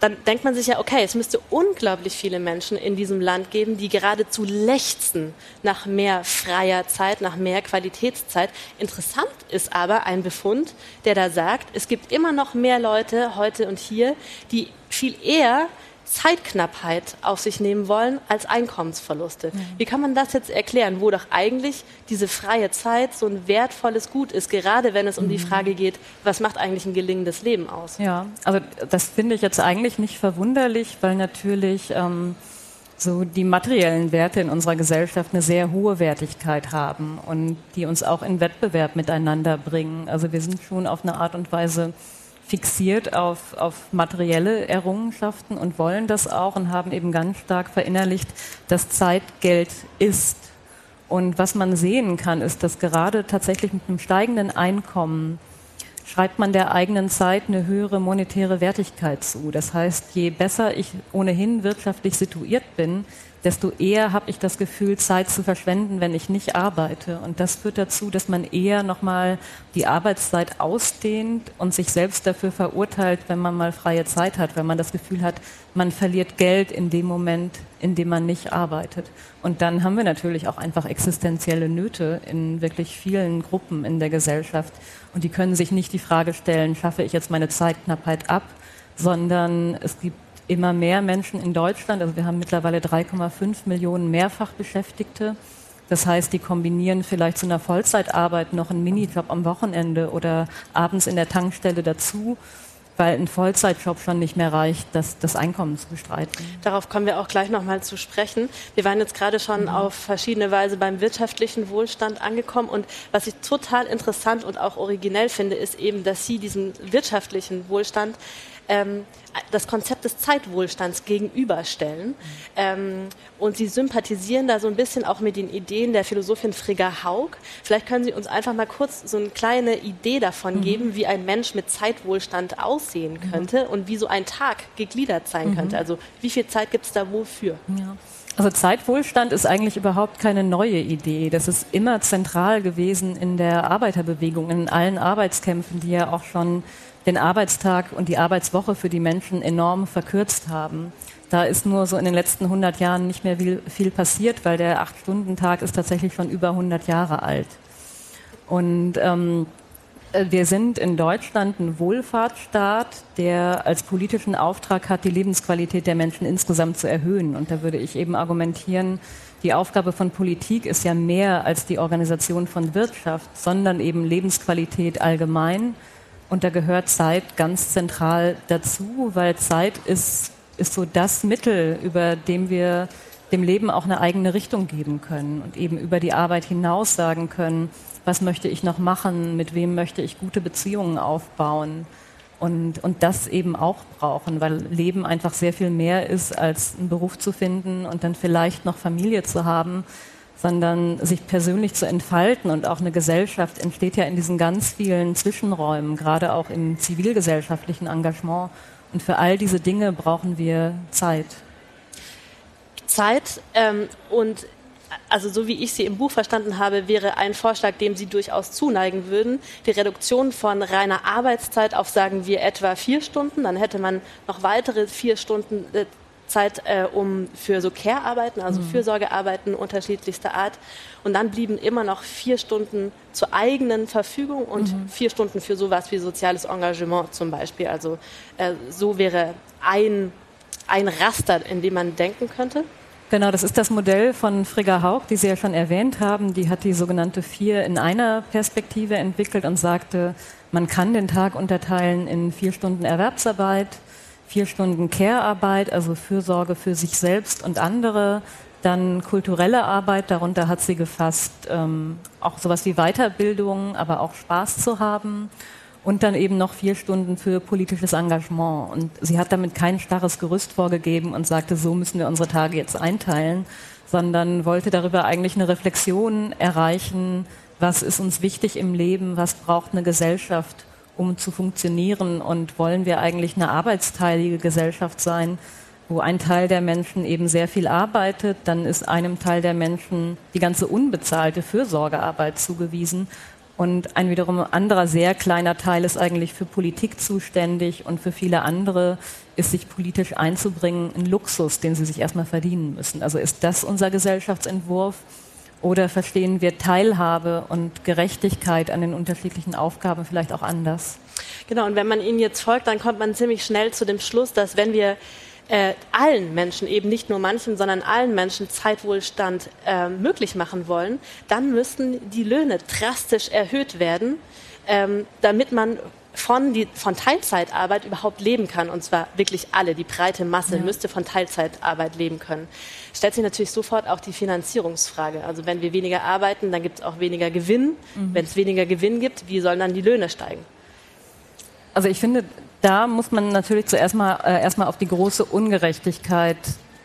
dann 0.00 0.16
denkt 0.24 0.44
man 0.44 0.54
sich 0.54 0.66
ja, 0.66 0.78
okay, 0.78 1.02
es 1.04 1.14
müsste 1.14 1.40
unglaublich 1.50 2.14
viele 2.14 2.38
Menschen 2.38 2.78
in 2.78 2.96
diesem 2.96 3.20
Land 3.20 3.50
geben, 3.50 3.76
die 3.76 3.90
geradezu 3.90 4.44
lechzen 4.44 5.34
nach 5.62 5.84
mehr 5.84 6.24
freier 6.24 6.88
Zeit, 6.88 7.20
nach 7.20 7.36
mehr 7.36 7.60
Qualitätszeit. 7.60 8.48
Interessant 8.78 9.28
ist 9.50 9.74
aber 9.74 10.06
ein 10.06 10.22
Befund, 10.22 10.72
der 11.04 11.14
da 11.14 11.28
sagt, 11.28 11.68
es 11.74 11.86
gibt 11.86 12.12
immer 12.12 12.32
noch 12.32 12.54
mehr 12.54 12.78
Leute 12.78 13.36
heute 13.36 13.68
und 13.68 13.78
hier, 13.78 14.16
die 14.52 14.68
viel 14.96 15.14
eher 15.22 15.68
Zeitknappheit 16.06 17.16
auf 17.20 17.40
sich 17.40 17.60
nehmen 17.60 17.88
wollen 17.88 18.20
als 18.28 18.46
Einkommensverluste. 18.46 19.50
Mhm. 19.52 19.60
Wie 19.76 19.84
kann 19.84 20.00
man 20.00 20.14
das 20.14 20.32
jetzt 20.32 20.50
erklären, 20.50 21.00
wo 21.00 21.10
doch 21.10 21.26
eigentlich 21.30 21.84
diese 22.08 22.28
freie 22.28 22.70
Zeit 22.70 23.12
so 23.12 23.26
ein 23.26 23.48
wertvolles 23.48 24.10
Gut 24.10 24.32
ist, 24.32 24.48
gerade 24.48 24.94
wenn 24.94 25.06
es 25.06 25.18
um 25.18 25.24
mhm. 25.24 25.30
die 25.30 25.38
Frage 25.38 25.74
geht, 25.74 25.98
was 26.24 26.40
macht 26.40 26.58
eigentlich 26.58 26.86
ein 26.86 26.94
gelingendes 26.94 27.42
Leben 27.42 27.68
aus? 27.68 27.98
Ja, 27.98 28.26
also 28.44 28.60
das 28.88 29.08
finde 29.08 29.34
ich 29.34 29.42
jetzt 29.42 29.60
eigentlich 29.60 29.98
nicht 29.98 30.18
verwunderlich, 30.18 30.96
weil 31.00 31.16
natürlich 31.16 31.90
ähm, 31.90 32.36
so 32.96 33.24
die 33.24 33.44
materiellen 33.44 34.12
Werte 34.12 34.40
in 34.40 34.48
unserer 34.48 34.76
Gesellschaft 34.76 35.30
eine 35.32 35.42
sehr 35.42 35.72
hohe 35.72 35.98
Wertigkeit 35.98 36.72
haben 36.72 37.18
und 37.26 37.56
die 37.74 37.84
uns 37.84 38.02
auch 38.02 38.22
in 38.22 38.40
Wettbewerb 38.40 38.96
miteinander 38.96 39.58
bringen. 39.58 40.08
Also 40.08 40.32
wir 40.32 40.40
sind 40.40 40.60
schon 40.62 40.86
auf 40.86 41.02
eine 41.02 41.16
Art 41.16 41.34
und 41.34 41.50
Weise 41.52 41.92
fixiert 42.46 43.14
auf, 43.14 43.54
auf 43.54 43.92
materielle 43.92 44.68
Errungenschaften 44.68 45.58
und 45.58 45.78
wollen 45.78 46.06
das 46.06 46.28
auch 46.28 46.54
und 46.56 46.70
haben 46.70 46.92
eben 46.92 47.10
ganz 47.10 47.38
stark 47.38 47.68
verinnerlicht, 47.68 48.28
dass 48.68 48.88
Zeit 48.88 49.22
Geld 49.40 49.70
ist. 49.98 50.36
Und 51.08 51.38
was 51.38 51.54
man 51.54 51.76
sehen 51.76 52.16
kann, 52.16 52.40
ist, 52.40 52.62
dass 52.62 52.78
gerade 52.78 53.26
tatsächlich 53.26 53.72
mit 53.72 53.82
einem 53.88 53.98
steigenden 53.98 54.50
Einkommen 54.50 55.38
schreibt 56.04 56.38
man 56.38 56.52
der 56.52 56.72
eigenen 56.72 57.10
Zeit 57.10 57.44
eine 57.48 57.66
höhere 57.66 58.00
monetäre 58.00 58.60
Wertigkeit 58.60 59.24
zu. 59.24 59.50
Das 59.50 59.74
heißt, 59.74 60.14
je 60.14 60.30
besser 60.30 60.76
ich 60.76 60.92
ohnehin 61.12 61.64
wirtschaftlich 61.64 62.16
situiert 62.16 62.64
bin, 62.76 63.04
desto 63.46 63.70
eher 63.78 64.12
habe 64.12 64.28
ich 64.28 64.40
das 64.40 64.58
Gefühl, 64.58 64.98
Zeit 64.98 65.30
zu 65.30 65.44
verschwenden, 65.44 66.00
wenn 66.00 66.14
ich 66.14 66.28
nicht 66.28 66.56
arbeite. 66.56 67.20
Und 67.20 67.38
das 67.38 67.54
führt 67.54 67.78
dazu, 67.78 68.10
dass 68.10 68.28
man 68.28 68.42
eher 68.42 68.82
nochmal 68.82 69.38
die 69.76 69.86
Arbeitszeit 69.86 70.58
ausdehnt 70.58 71.52
und 71.56 71.72
sich 71.72 71.92
selbst 71.92 72.26
dafür 72.26 72.50
verurteilt, 72.50 73.20
wenn 73.28 73.38
man 73.38 73.54
mal 73.54 73.70
freie 73.70 74.04
Zeit 74.04 74.38
hat, 74.38 74.56
wenn 74.56 74.66
man 74.66 74.78
das 74.78 74.90
Gefühl 74.90 75.22
hat, 75.22 75.36
man 75.74 75.92
verliert 75.92 76.38
Geld 76.38 76.72
in 76.72 76.90
dem 76.90 77.06
Moment, 77.06 77.60
in 77.78 77.94
dem 77.94 78.08
man 78.08 78.26
nicht 78.26 78.52
arbeitet. 78.52 79.06
Und 79.44 79.62
dann 79.62 79.84
haben 79.84 79.96
wir 79.96 80.02
natürlich 80.02 80.48
auch 80.48 80.58
einfach 80.58 80.84
existenzielle 80.84 81.68
Nöte 81.68 82.20
in 82.28 82.60
wirklich 82.60 82.98
vielen 82.98 83.42
Gruppen 83.42 83.84
in 83.84 84.00
der 84.00 84.10
Gesellschaft. 84.10 84.72
Und 85.14 85.22
die 85.22 85.28
können 85.28 85.54
sich 85.54 85.70
nicht 85.70 85.92
die 85.92 86.00
Frage 86.00 86.34
stellen, 86.34 86.74
schaffe 86.74 87.04
ich 87.04 87.12
jetzt 87.12 87.30
meine 87.30 87.48
Zeitknappheit 87.48 88.28
ab, 88.28 88.42
sondern 88.96 89.76
es 89.80 90.00
gibt 90.00 90.16
immer 90.48 90.72
mehr 90.72 91.02
Menschen 91.02 91.42
in 91.42 91.52
Deutschland, 91.52 92.02
also 92.02 92.16
wir 92.16 92.24
haben 92.24 92.38
mittlerweile 92.38 92.78
3,5 92.78 93.56
Millionen 93.66 94.10
Mehrfachbeschäftigte. 94.10 95.36
Das 95.88 96.06
heißt, 96.06 96.32
die 96.32 96.38
kombinieren 96.38 97.04
vielleicht 97.04 97.38
zu 97.38 97.46
einer 97.46 97.60
Vollzeitarbeit 97.60 98.52
noch 98.52 98.70
einen 98.70 98.82
Minijob 98.82 99.26
am 99.28 99.44
Wochenende 99.44 100.10
oder 100.10 100.48
abends 100.72 101.06
in 101.06 101.14
der 101.14 101.28
Tankstelle 101.28 101.82
dazu, 101.84 102.36
weil 102.96 103.14
ein 103.14 103.28
Vollzeitjob 103.28 104.00
schon 104.00 104.18
nicht 104.18 104.36
mehr 104.36 104.52
reicht, 104.52 104.88
das, 104.92 105.18
das 105.18 105.36
Einkommen 105.36 105.78
zu 105.78 105.86
bestreiten. 105.88 106.44
Darauf 106.62 106.88
kommen 106.88 107.06
wir 107.06 107.20
auch 107.20 107.28
gleich 107.28 107.50
nochmal 107.50 107.82
zu 107.82 107.96
sprechen. 107.96 108.48
Wir 108.74 108.84
waren 108.84 108.98
jetzt 108.98 109.14
gerade 109.14 109.38
schon 109.38 109.62
mhm. 109.62 109.68
auf 109.68 109.94
verschiedene 109.94 110.50
Weise 110.50 110.76
beim 110.76 111.00
wirtschaftlichen 111.00 111.68
Wohlstand 111.68 112.20
angekommen 112.20 112.68
und 112.68 112.86
was 113.12 113.26
ich 113.26 113.34
total 113.36 113.86
interessant 113.86 114.44
und 114.44 114.58
auch 114.58 114.76
originell 114.76 115.28
finde, 115.28 115.56
ist 115.56 115.78
eben, 115.78 116.04
dass 116.04 116.26
Sie 116.26 116.38
diesen 116.38 116.72
wirtschaftlichen 116.80 117.68
Wohlstand 117.68 118.16
ähm, 118.68 119.04
das 119.50 119.66
Konzept 119.66 120.04
des 120.04 120.18
Zeitwohlstands 120.18 121.04
gegenüberstellen. 121.04 122.08
Mhm. 122.08 122.14
Ähm, 122.56 123.08
und 123.38 123.56
Sie 123.56 123.66
sympathisieren 123.66 124.48
da 124.48 124.60
so 124.60 124.68
ein 124.68 124.76
bisschen 124.76 125.04
auch 125.04 125.20
mit 125.20 125.36
den 125.36 125.50
Ideen 125.50 125.92
der 125.92 126.04
Philosophin 126.04 126.52
Frigga 126.52 127.04
Haug. 127.04 127.36
Vielleicht 127.62 127.86
können 127.86 128.04
Sie 128.04 128.12
uns 128.12 128.26
einfach 128.26 128.54
mal 128.54 128.66
kurz 128.66 129.02
so 129.10 129.18
eine 129.18 129.28
kleine 129.28 129.76
Idee 129.78 130.20
davon 130.20 130.56
mhm. 130.56 130.60
geben, 130.62 130.94
wie 130.94 131.06
ein 131.06 131.24
Mensch 131.24 131.54
mit 131.54 131.70
Zeitwohlstand 131.70 132.58
aussehen 132.62 133.14
mhm. 133.14 133.30
könnte 133.30 133.64
mhm. 133.64 133.70
und 133.70 133.88
wie 133.88 133.96
so 133.96 134.06
ein 134.06 134.24
Tag 134.24 134.64
gegliedert 134.76 135.28
sein 135.28 135.50
mhm. 135.50 135.56
könnte. 135.56 135.78
Also 135.78 135.98
wie 136.22 136.30
viel 136.30 136.46
Zeit 136.46 136.70
gibt 136.70 136.86
es 136.86 136.92
da 136.92 137.10
wofür? 137.12 137.56
Ja. 137.68 137.96
Also 138.38 138.50
Zeitwohlstand 138.50 139.32
ist 139.32 139.46
eigentlich 139.46 139.78
überhaupt 139.78 140.18
keine 140.18 140.44
neue 140.44 140.78
Idee. 140.78 141.30
Das 141.30 141.48
ist 141.48 141.68
immer 141.72 142.02
zentral 142.02 142.60
gewesen 142.60 143.16
in 143.16 143.38
der 143.38 143.70
Arbeiterbewegung, 143.70 144.50
in 144.50 144.68
allen 144.68 144.98
Arbeitskämpfen, 144.98 145.80
die 145.80 145.92
ja 145.92 146.12
auch 146.12 146.22
schon 146.22 146.62
den 147.06 147.16
Arbeitstag 147.16 147.92
und 147.92 148.08
die 148.08 148.18
Arbeitswoche 148.18 148.74
für 148.74 148.88
die 148.88 149.00
Menschen 149.00 149.40
enorm 149.40 149.86
verkürzt 149.86 150.48
haben. 150.48 150.92
Da 151.30 151.44
ist 151.44 151.66
nur 151.66 151.86
so 151.86 151.96
in 151.96 152.04
den 152.04 152.14
letzten 152.14 152.44
100 152.44 152.78
Jahren 152.78 153.06
nicht 153.06 153.24
mehr 153.24 153.36
viel, 153.36 153.62
viel 153.68 153.90
passiert, 153.90 154.44
weil 154.44 154.58
der 154.58 154.80
Acht-Stunden-Tag 154.80 155.62
ist 155.62 155.74
tatsächlich 155.74 156.14
schon 156.14 156.30
über 156.30 156.50
100 156.50 156.86
Jahre 156.86 157.22
alt. 157.22 157.48
Und 158.48 158.94
ähm, 158.98 159.46
wir 160.12 160.46
sind 160.46 160.78
in 160.78 160.96
Deutschland 160.96 161.58
ein 161.58 161.78
Wohlfahrtsstaat, 161.78 162.86
der 163.16 163.66
als 163.66 163.82
politischen 163.82 164.34
Auftrag 164.34 164.88
hat, 164.88 165.04
die 165.04 165.10
Lebensqualität 165.10 165.86
der 165.86 165.94
Menschen 165.94 166.26
insgesamt 166.26 166.78
zu 166.78 166.88
erhöhen. 166.88 167.36
Und 167.36 167.50
da 167.50 167.62
würde 167.62 167.76
ich 167.76 167.96
eben 167.96 168.14
argumentieren, 168.14 169.00
die 169.42 169.52
Aufgabe 169.52 169.92
von 169.92 170.10
Politik 170.10 170.64
ist 170.64 170.84
ja 170.84 170.94
mehr 170.94 171.44
als 171.44 171.66
die 171.66 171.78
Organisation 171.78 172.46
von 172.46 172.74
Wirtschaft, 172.74 173.36
sondern 173.36 173.80
eben 173.80 174.04
Lebensqualität 174.04 175.00
allgemein 175.00 175.74
und 176.28 176.44
da 176.44 176.50
gehört 176.50 176.88
Zeit 176.88 177.36
ganz 177.36 177.72
zentral 177.72 178.36
dazu, 178.48 179.10
weil 179.14 179.36
Zeit 179.36 179.78
ist, 179.84 180.32
ist 180.56 180.74
so 180.74 180.84
das 180.84 181.24
Mittel, 181.24 181.78
über 181.82 182.16
dem 182.16 182.50
wir 182.50 182.88
dem 183.32 183.42
Leben 183.42 183.70
auch 183.70 183.84
eine 183.84 184.00
eigene 184.00 184.34
Richtung 184.34 184.66
geben 184.66 185.00
können 185.00 185.42
und 185.42 185.56
eben 185.56 185.78
über 185.78 186.00
die 186.00 186.12
Arbeit 186.12 186.44
hinaus 186.44 186.94
sagen 186.94 187.28
können, 187.28 187.70
was 188.04 188.20
möchte 188.20 188.48
ich 188.48 188.62
noch 188.62 188.78
machen, 188.78 189.36
mit 189.36 189.54
wem 189.54 189.74
möchte 189.74 190.00
ich 190.00 190.20
gute 190.20 190.40
Beziehungen 190.40 190.96
aufbauen 190.96 191.86
und, 192.38 192.82
und 192.84 193.02
das 193.02 193.26
eben 193.26 193.56
auch 193.56 193.78
brauchen, 193.98 194.40
weil 194.40 194.58
Leben 194.70 195.04
einfach 195.04 195.32
sehr 195.32 195.52
viel 195.52 195.70
mehr 195.70 196.08
ist, 196.08 196.38
als 196.38 196.76
einen 196.78 196.88
Beruf 196.88 197.18
zu 197.18 197.32
finden 197.32 197.84
und 197.86 198.04
dann 198.04 198.14
vielleicht 198.14 198.64
noch 198.64 198.76
Familie 198.76 199.22
zu 199.22 199.44
haben, 199.44 199.84
sondern 200.36 200.98
sich 201.04 201.26
persönlich 201.26 201.74
zu 201.74 201.86
entfalten. 201.86 202.50
Und 202.50 202.66
auch 202.66 202.80
eine 202.80 202.92
Gesellschaft 202.92 203.58
entsteht 203.58 203.96
ja 203.96 204.04
in 204.04 204.16
diesen 204.16 204.38
ganz 204.38 204.72
vielen 204.72 205.14
Zwischenräumen, 205.14 205.96
gerade 205.96 206.32
auch 206.32 206.50
im 206.50 206.78
zivilgesellschaftlichen 206.78 207.86
Engagement. 207.86 208.50
Und 208.92 209.02
für 209.02 209.16
all 209.16 209.38
diese 209.38 209.60
Dinge 209.60 209.92
brauchen 209.92 210.38
wir 210.38 210.74
Zeit. 210.90 211.26
Zeit 212.86 213.40
ähm, 213.54 213.88
und 214.10 214.46
also 215.08 215.28
so 215.28 215.46
wie 215.46 215.62
ich 215.62 215.72
sie 215.72 215.84
im 215.84 215.96
Buch 215.96 216.10
verstanden 216.10 216.58
habe, 216.58 216.88
wäre 216.88 217.16
ein 217.16 217.34
Vorschlag, 217.34 217.74
dem 217.78 217.96
Sie 217.96 218.06
durchaus 218.06 218.52
zuneigen 218.52 219.08
würden, 219.08 219.40
die 219.66 219.72
Reduktion 219.72 220.32
von 220.32 220.62
reiner 220.62 221.04
Arbeitszeit 221.04 221.74
auf, 221.74 221.88
sagen 221.88 222.26
wir, 222.26 222.42
etwa 222.42 222.76
vier 222.76 223.00
Stunden. 223.00 223.44
Dann 223.44 223.56
hätte 223.56 223.78
man 223.78 224.00
noch 224.26 224.42
weitere 224.42 224.86
vier 224.86 225.16
Stunden 225.16 225.64
äh, 225.74 225.86
Zeit 226.26 226.62
äh, 226.64 226.84
um 226.92 227.28
für 227.34 227.60
so 227.60 227.70
Care-Arbeiten, 227.70 228.40
also 228.40 228.60
mhm. 228.60 228.66
Fürsorgearbeiten 228.66 229.54
unterschiedlichster 229.54 230.34
Art. 230.34 230.58
Und 231.04 231.14
dann 231.14 231.30
blieben 231.30 231.58
immer 231.58 231.84
noch 231.84 232.02
vier 232.02 232.38
Stunden 232.38 232.92
zur 233.12 233.32
eigenen 233.32 233.86
Verfügung 233.86 234.44
und 234.44 234.72
mhm. 234.72 234.88
vier 234.88 235.10
Stunden 235.10 235.40
für 235.40 235.56
sowas 235.56 235.90
wie 235.92 235.98
soziales 235.98 236.44
Engagement 236.44 237.14
zum 237.14 237.30
Beispiel. 237.30 237.68
Also 237.68 237.98
äh, 238.38 238.54
so 238.70 238.98
wäre 238.98 239.34
ein, 239.60 240.12
ein 240.66 240.88
Raster, 240.88 241.44
in 241.46 241.62
dem 241.62 241.74
man 241.74 241.96
denken 241.96 242.28
könnte. 242.28 242.64
Genau, 243.08 243.30
das 243.30 243.44
ist 243.44 243.56
das 243.56 243.70
Modell 243.70 244.12
von 244.12 244.44
Frigga 244.44 244.82
Haug, 244.82 245.02
die 245.08 245.14
Sie 245.14 245.28
ja 245.28 245.36
schon 245.36 245.54
erwähnt 245.54 246.00
haben. 246.00 246.34
Die 246.34 246.48
hat 246.48 246.64
die 246.64 246.72
sogenannte 246.72 247.22
Vier 247.22 247.64
in 247.64 247.78
einer 247.78 248.24
Perspektive 248.32 248.96
entwickelt 248.96 249.44
und 249.44 249.56
sagte, 249.56 250.16
man 250.50 250.66
kann 250.66 250.92
den 250.92 251.06
Tag 251.06 251.36
unterteilen 251.36 252.08
in 252.08 252.32
vier 252.32 252.50
Stunden 252.50 252.84
Erwerbsarbeit, 252.84 253.68
vier 254.26 254.46
Stunden 254.46 254.90
Care-Arbeit, 254.90 255.72
also 255.72 255.94
Fürsorge 255.94 256.54
für 256.54 256.74
sich 256.74 256.98
selbst 256.98 257.44
und 257.44 257.58
andere, 257.58 258.22
dann 258.62 259.02
kulturelle 259.02 259.64
Arbeit, 259.64 260.10
darunter 260.10 260.48
hat 260.48 260.60
sie 260.60 260.74
gefasst, 260.74 261.32
ähm, 261.48 261.98
auch 262.20 262.38
sowas 262.38 262.64
wie 262.64 262.74
Weiterbildung, 262.74 263.76
aber 263.76 264.00
auch 264.00 264.14
Spaß 264.14 264.58
zu 264.58 264.80
haben 264.80 265.30
und 265.84 266.02
dann 266.02 266.16
eben 266.16 266.36
noch 266.36 266.52
vier 266.52 266.74
Stunden 266.74 267.16
für 267.16 267.38
politisches 267.38 267.92
Engagement. 267.92 268.72
Und 268.72 268.90
sie 269.00 269.20
hat 269.20 269.30
damit 269.30 269.54
kein 269.54 269.78
starres 269.78 270.18
Gerüst 270.18 270.52
vorgegeben 270.52 271.14
und 271.14 271.28
sagte, 271.28 271.54
so 271.54 271.74
müssen 271.74 272.00
wir 272.00 272.08
unsere 272.08 272.28
Tage 272.28 272.56
jetzt 272.56 272.74
einteilen, 272.74 273.46
sondern 273.86 274.44
wollte 274.44 274.70
darüber 274.70 275.04
eigentlich 275.04 275.36
eine 275.36 275.46
Reflexion 275.46 276.34
erreichen, 276.40 277.24
was 277.60 277.82
ist 277.82 278.00
uns 278.00 278.20
wichtig 278.20 278.56
im 278.56 278.74
Leben, 278.74 279.16
was 279.16 279.34
braucht 279.34 279.72
eine 279.72 279.84
Gesellschaft 279.84 280.65
um 280.96 281.18
zu 281.18 281.30
funktionieren? 281.30 282.20
Und 282.20 282.58
wollen 282.58 282.86
wir 282.86 282.98
eigentlich 282.98 283.36
eine 283.36 283.50
arbeitsteilige 283.50 284.38
Gesellschaft 284.38 285.00
sein, 285.00 285.38
wo 285.88 286.00
ein 286.00 286.18
Teil 286.18 286.48
der 286.48 286.60
Menschen 286.60 287.04
eben 287.04 287.28
sehr 287.28 287.48
viel 287.48 287.68
arbeitet, 287.68 288.36
dann 288.44 288.66
ist 288.66 288.88
einem 288.88 289.18
Teil 289.18 289.40
der 289.40 289.54
Menschen 289.54 290.18
die 290.34 290.40
ganze 290.40 290.66
unbezahlte 290.66 291.42
Fürsorgearbeit 291.42 292.38
zugewiesen. 292.38 293.06
Und 293.56 293.96
ein 293.96 294.10
wiederum 294.10 294.44
anderer 294.50 294.86
sehr 294.86 295.14
kleiner 295.14 295.56
Teil 295.56 295.84
ist 295.84 295.96
eigentlich 295.96 296.34
für 296.34 296.44
Politik 296.44 297.00
zuständig 297.00 297.86
und 297.86 298.00
für 298.00 298.12
viele 298.12 298.42
andere 298.42 298.98
ist 299.36 299.52
sich 299.52 299.68
politisch 299.68 300.14
einzubringen 300.16 300.90
ein 300.94 301.06
Luxus, 301.06 301.60
den 301.60 301.74
sie 301.74 301.86
sich 301.86 302.00
erstmal 302.00 302.26
verdienen 302.26 302.74
müssen. 302.74 303.02
Also 303.02 303.18
ist 303.18 303.44
das 303.44 303.64
unser 303.64 303.90
Gesellschaftsentwurf? 303.90 304.96
Oder 305.62 305.88
verstehen 305.88 306.40
wir 306.40 306.58
Teilhabe 306.58 307.44
und 307.48 307.84
Gerechtigkeit 307.84 308.70
an 308.70 308.82
den 308.82 308.94
unterschiedlichen 308.94 309.54
Aufgaben 309.54 310.04
vielleicht 310.04 310.32
auch 310.32 310.42
anders? 310.42 310.98
Genau, 311.48 311.66
und 311.66 311.76
wenn 311.76 311.86
man 311.86 312.00
ihnen 312.00 312.18
jetzt 312.18 312.40
folgt, 312.40 312.66
dann 312.66 312.78
kommt 312.78 312.98
man 312.98 313.14
ziemlich 313.14 313.44
schnell 313.44 313.72
zu 313.72 313.86
dem 313.86 313.98
Schluss, 313.98 314.32
dass 314.32 314.56
wenn 314.56 314.72
wir 314.72 314.96
äh, 315.48 315.74
allen 315.92 316.34
Menschen, 316.34 316.66
eben 316.68 316.88
nicht 316.88 317.08
nur 317.08 317.18
manchen, 317.18 317.56
sondern 317.56 317.82
allen 317.82 318.14
Menschen 318.14 318.50
Zeitwohlstand 318.50 319.48
äh, 319.64 319.88
möglich 319.88 320.34
machen 320.34 320.66
wollen, 320.68 320.98
dann 321.28 321.52
müssten 321.52 322.10
die 322.10 322.24
Löhne 322.24 322.58
drastisch 322.58 323.28
erhöht 323.28 323.78
werden, 323.78 324.16
ähm, 324.66 325.06
damit 325.20 325.52
man 325.52 325.78
von, 326.18 326.52
die, 326.52 326.66
von 326.74 326.96
Teilzeitarbeit 326.96 327.84
überhaupt 327.84 328.20
leben 328.20 328.48
kann. 328.48 328.68
Und 328.70 328.82
zwar 328.82 329.08
wirklich 329.16 329.48
alle. 329.52 329.74
Die 329.74 329.84
breite 329.84 330.24
Masse 330.24 330.56
ja. 330.56 330.62
müsste 330.62 330.88
von 330.88 331.04
Teilzeitarbeit 331.04 331.96
leben 331.96 332.18
können. 332.18 332.48
Stellt 332.94 333.14
sich 333.14 333.22
natürlich 333.22 333.50
sofort 333.50 333.88
auch 333.88 334.00
die 334.00 334.12
Finanzierungsfrage. 334.12 335.24
Also 335.24 335.46
wenn 335.46 335.62
wir 335.62 335.72
weniger 335.72 336.02
arbeiten, 336.02 336.52
dann 336.52 336.62
gibt 336.62 336.78
es 336.78 336.84
auch 336.84 336.98
weniger 336.98 337.30
Gewinn. 337.30 337.76
Mhm. 337.94 338.14
Wenn 338.14 338.24
es 338.24 338.36
weniger 338.36 338.66
Gewinn 338.66 339.00
gibt, 339.00 339.28
wie 339.28 339.40
sollen 339.40 339.58
dann 339.58 339.74
die 339.74 339.82
Löhne 339.82 340.08
steigen? 340.08 340.44
Also 341.74 341.88
ich 341.88 342.00
finde, 342.00 342.24
da 342.62 342.86
muss 342.86 343.12
man 343.12 343.28
natürlich 343.28 343.66
zuerst 343.66 343.94
mal 343.94 344.18
äh, 344.24 344.42
erstmal 344.42 344.68
auf 344.68 344.78
die 344.78 344.88
große 344.88 345.24
Ungerechtigkeit 345.24 346.38